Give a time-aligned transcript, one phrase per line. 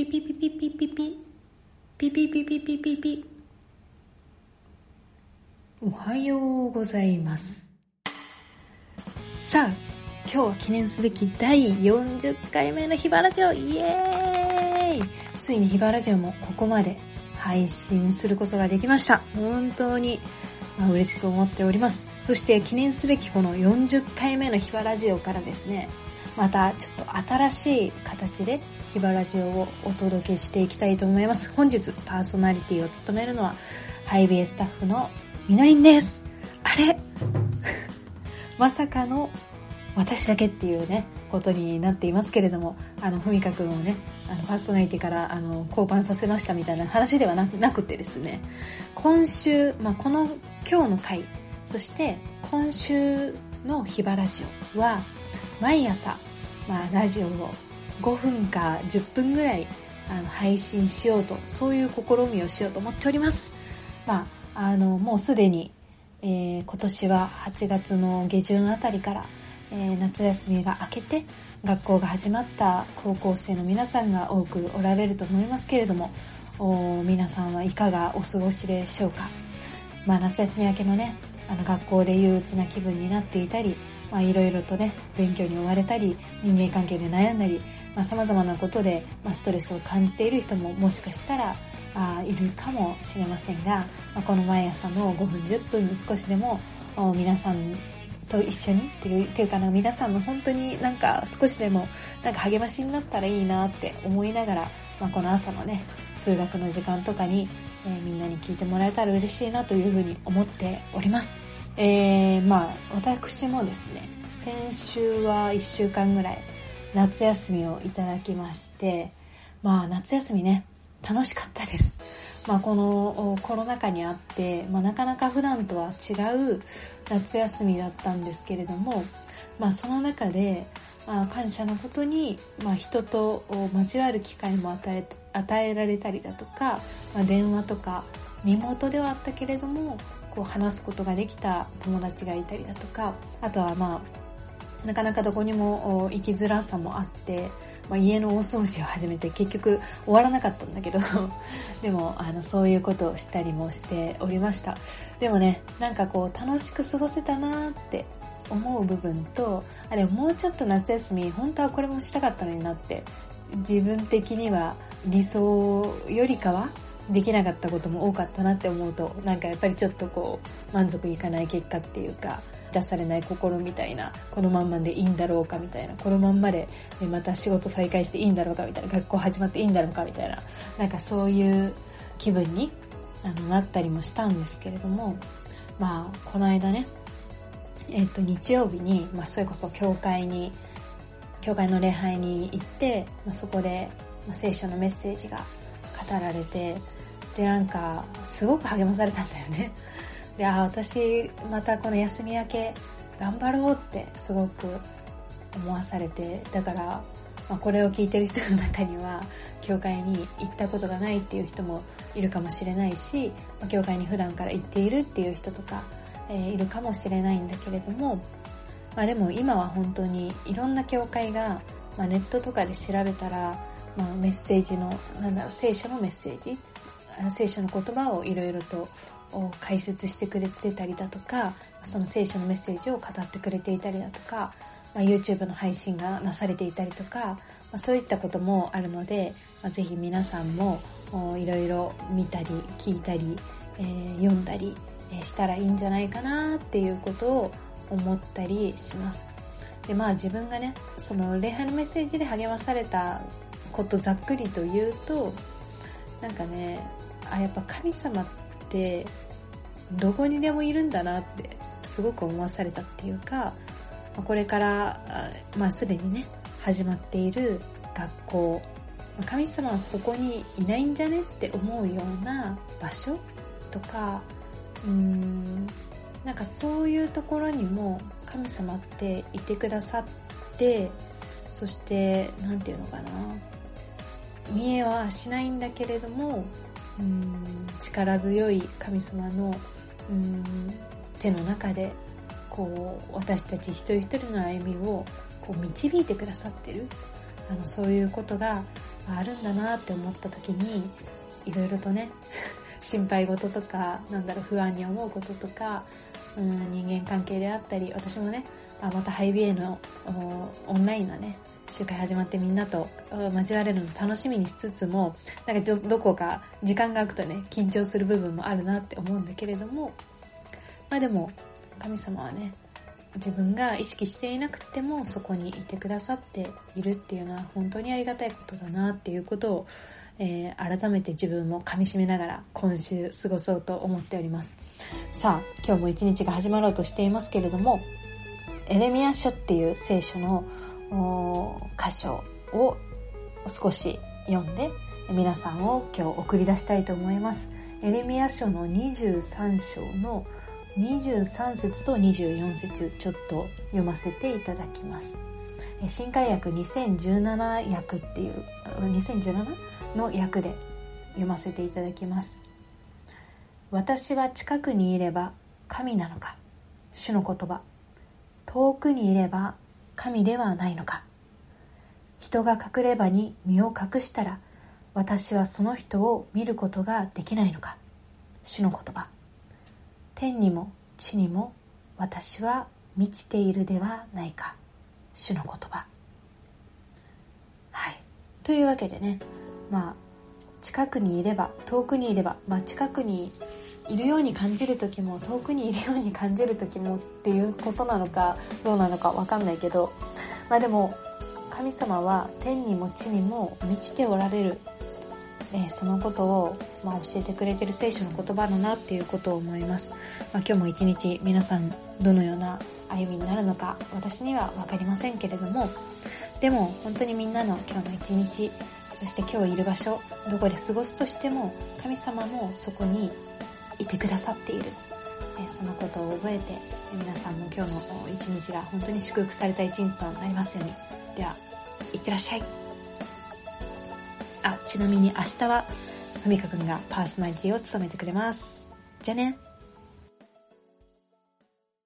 [0.00, 1.20] ピピピピピピピ。
[1.98, 3.24] ピピピピピピピ。
[5.82, 7.66] おはようございます。
[9.42, 9.70] さあ
[10.24, 13.52] 今日は記念すべき第40回目のヒバラジオ。
[13.52, 15.08] イエーイ。
[15.42, 16.98] ついにヒバラジオもここまで
[17.36, 19.20] 配信することができました。
[19.34, 20.18] 本当に
[20.78, 22.06] まあ、嬉しく思っております。
[22.22, 25.90] そして記念すべきこの40回目のヒバラジオからですね、
[26.40, 28.62] またちょっと新しい形で
[28.94, 31.52] ヒバラジオをお届けしていきたいと思います。
[31.54, 33.54] 本日パーソナリティを務めるのは、
[34.06, 35.10] ハイビエスタッフの
[35.50, 36.24] みのりんです。
[36.64, 36.98] あれ？
[38.56, 39.28] まさかの
[39.94, 43.94] 私だけっていうね、ことになっていますけれども、あの、ふみかくんをね、
[44.26, 48.40] あの、パーソナリティから、あの、交換させましたみたいな話ではなくてですね、
[48.94, 50.24] 今週、まあ、この、
[50.66, 51.22] 今日の回、
[51.66, 52.16] そして
[52.50, 53.34] 今週
[53.66, 54.42] のヒバラジ
[54.74, 55.00] オは、
[55.60, 56.16] 毎朝、
[56.70, 57.50] まあ、ラジオを
[58.00, 59.66] 5分か10分ぐらい
[60.08, 63.52] あの配信しようと、そういう試みをしようと思っております。
[64.06, 65.72] まあ、あの、もうすでに、
[66.22, 69.26] えー、今年は8月の下旬あたりから、
[69.72, 71.24] えー、夏休みが明けて
[71.64, 76.12] 学校が始まった高校生の皆さんが多くおられると思いますけれども、
[77.04, 79.28] 皆さんはいかがお過ごしでしょうか。
[80.06, 81.16] まあ、夏休み明けのね、
[81.50, 83.76] あの学校で憂鬱な気分になっていたり、
[84.12, 87.60] いろいろとね、勉強に追われたり、人間関係で悩んだり
[88.04, 91.56] さ、まあ、様々なことで、まあ、ストレスを感じている人ももしかしたら
[91.94, 93.84] あいるかもしれませんが、
[94.14, 96.60] まあ、この毎朝の5分10分少しでも
[97.14, 97.56] 皆さん
[98.28, 101.88] と一緒にっていうていうかな皆さんの本当になんか少しでも
[102.22, 105.82] なんか励ましになったらいいなって思いながら、まあ、この朝のね
[106.16, 107.48] 通学の時間とかに、
[107.86, 111.40] えー、みんなに聞いてもらえたら嬉しいなというふうに思っております。
[111.76, 116.38] えー、まあ私もですね先週は1週間ぐらい
[116.94, 119.12] 夏休みをいただきまして、
[119.62, 120.64] まあ夏休みね、
[121.08, 121.98] 楽しかったです。
[122.46, 126.14] まあこのコロナ禍にあって、まあなかなか普段とは違
[126.52, 126.62] う
[127.08, 129.04] 夏休みだったんですけれども、
[129.60, 130.66] まあその中で、
[131.06, 133.44] まあ、感謝のことに、まあ、人と
[133.74, 136.80] 交わる機会も与え与えられたりだとか、
[137.14, 138.04] まあ、電話とか
[138.44, 139.98] リモートではあったけれども
[140.30, 144.02] こう話すことができた友達がいたりだとかあとはま
[144.84, 147.50] あなかなかどこにも行きづらさもあって、
[147.90, 150.98] まあ、家の大掃除を始めて結局終わらなかったんだけど
[151.82, 154.78] でもあのそういうことをしたりもしておりました。
[155.18, 158.06] でもねなんかこう楽しく過ごせたなって
[158.50, 163.02] 思う部分とあれもうちょっと夏休み本当はこれもしたかったのになって
[163.56, 164.74] 自分的には
[165.06, 166.68] 理想よりかは
[167.10, 170.38] できなかったことも多かったなって思うとなんかやっぱりちょっとこ
[170.72, 172.40] う満足いかない結果っていうか
[172.72, 176.68] 出されない心みたいな、このまんまでいいんだろうかみたいな、このまんまで
[177.00, 180.38] また仕事再開していいんだろうかみたいな、学校始まっていいんだろうかみたいな、
[180.78, 181.72] なんかそういう
[182.18, 182.70] 気分に
[183.24, 185.16] あのなったりもしたんですけれども、
[185.78, 186.86] まあ、この間ね、
[187.92, 190.52] えっ、と、日曜日に、まあ、それこそ教会に、
[191.40, 193.88] 教会の礼拝に行って、まあ、そこで、
[194.26, 196.76] まあ、聖書のメッセージが語られて、
[197.36, 199.70] で、なんか、すごく励まされたんだよね。
[200.36, 202.74] で、あ、私、またこの休み明け、
[203.18, 204.66] 頑張ろうってすごく
[205.54, 207.02] 思わされて、だから、
[207.48, 209.22] まあ、これを聞いてる人の中には、
[209.60, 211.82] 教会に行ったことがないっていう人も
[212.14, 215.82] いるかもしれないし、まあ、教会に普段から行っているっていう人とか、
[216.30, 218.16] えー、いるかもしれないんだけれども、
[218.96, 221.60] まあでも今は本当にいろんな教会が、
[221.98, 223.58] まあ、ネットとかで調べたら、
[223.96, 226.56] まあ、メッセージの、なんだろう、聖書のメッセージ、
[227.34, 228.88] 聖書の言葉をいろいろと
[229.60, 231.52] 解説してくれてたりだとか、
[231.82, 234.52] その聖書のメッセージを語ってくれていたりだとか、
[234.94, 237.38] まあ、YouTube の配信がなされていたりとか、ま
[237.74, 239.32] あ、そういったこともあるので、
[239.62, 240.80] まあ、ぜひ皆さんも
[241.36, 242.46] いろいろ見たり
[242.78, 243.36] 聞いたり、
[243.78, 244.76] えー、読んだり
[245.22, 247.50] したらいいんじゃないかなっていうことを
[247.90, 249.26] 思ったりします。
[249.86, 253.20] で、まあ自分がね、その礼拝のメッセージで励まされた
[253.72, 255.32] ことざっくりと言うと、
[256.20, 256.80] なんかね、
[257.30, 258.26] あ、やっぱ神様っ
[258.68, 259.06] て
[259.92, 263.52] どこにでもいるんだなってすごく思わされたっていうか
[264.24, 265.00] これから
[265.56, 266.26] まあすでにね
[266.60, 267.60] 始まっている
[267.94, 268.62] 学校
[269.26, 273.18] 神様はここにいないんじゃねって思うような場所
[273.70, 274.22] とか
[274.86, 275.66] うん。
[276.24, 280.04] なんかそういうところにも神様っていてくださっ
[280.58, 280.90] て
[281.50, 283.10] そして何て言うのかな。
[284.50, 286.44] 見えはしないんだけれども
[286.98, 289.54] うん力強い神様の
[290.10, 290.44] うん
[291.20, 291.92] 手の中で
[292.48, 295.04] こう私たち一人一人の歩みを
[295.40, 296.86] こう導いてくださってる。
[297.50, 298.62] あのそういうことが
[299.08, 300.88] があるんだなって思った時に、
[301.44, 302.08] いろいろとね、
[302.82, 305.84] 心配事とか、なんだろう、不安に思うこととか、
[306.36, 308.44] うん、人間関係であったり、私もね、
[308.80, 309.78] あまたハイビエの
[310.66, 311.36] オンラインのね、
[311.70, 312.88] 集会始まってみんなと
[313.32, 315.14] 交われるの楽しみにしつつも、
[315.46, 319.92] なんかどこか時間が空くとね、緊張する部分もあるなって思うんだけれども、
[320.88, 321.30] まあでも、
[321.78, 322.52] 神様はね、
[323.16, 329.66] 自分が意識していなくてもそこにいてくださっているっていうのは本当にありがたいことだなっていうことを、
[330.22, 334.58] えー、改めて自分も噛み締めながら今週過ごそうと思っております。
[335.12, 337.80] さあ、今日も一日が始まろうとしていますけれども、
[338.66, 340.44] エレミア書っていう聖書の
[341.78, 342.22] 箇所
[342.52, 342.76] を
[343.48, 344.70] 少し読んで
[345.10, 347.48] 皆さんを今日送り出したいと思います。
[347.82, 350.26] エレミア書の23章の
[350.76, 355.29] 23節と24節ちょっと読ませていただきます。
[355.88, 358.44] 新海訳2017訳っていう、
[358.78, 359.56] 2017
[359.96, 360.54] の訳で
[361.10, 362.40] 読ませていただきます。
[363.70, 365.32] 私は近くにいれば
[365.68, 366.36] 神なのか
[366.92, 367.60] 主の言葉。
[368.52, 369.54] 遠くにいれば
[369.94, 371.04] 神ではないのか
[372.18, 374.40] 人が隠れ場に身を隠したら
[374.92, 377.76] 私はその人を見ることができないのか
[378.42, 379.06] 主の言葉
[380.16, 381.52] 天にも地にも
[381.96, 382.66] 私は
[382.96, 384.56] 満ちているではないか
[385.14, 385.86] 主の言葉
[387.70, 388.02] はい
[388.42, 389.18] というわけでね
[389.70, 389.94] まあ
[390.60, 393.32] 近くにいれば遠くにいれば、まあ、近くに
[393.88, 399.92] いるように感じる時も遠くにいるように感じる時もっていうことなのかどうなのかわかんないけど
[400.48, 400.94] まあでも
[401.50, 404.58] 神様は天にも地にも満ちておられる
[405.52, 409.90] えー、そのことを、まあ、教えてくれてる聖書の言葉だなっていうことを思います。
[410.32, 412.58] まあ、今日も一日皆さんどのような
[412.90, 415.70] 歩みになるのか私にはわかりませんけれども、
[416.40, 418.50] でも本当にみんなの今日の一日、
[418.94, 420.00] そして今日いる場所、
[420.30, 423.10] どこで過ごすとしても神様もそこに
[423.78, 424.64] いてくださっている。
[425.48, 426.52] そのことを覚えて
[426.92, 427.80] 皆さんも今日の
[428.12, 430.72] 一日が本当に祝福された一日となりますように。
[431.16, 431.34] では、
[431.94, 432.42] いってらっしゃい。
[434.42, 435.64] あ、ちなみに明日は、
[436.22, 438.66] ふみかくんがパーソナリティを務めてくれます。
[439.02, 439.49] じゃあね。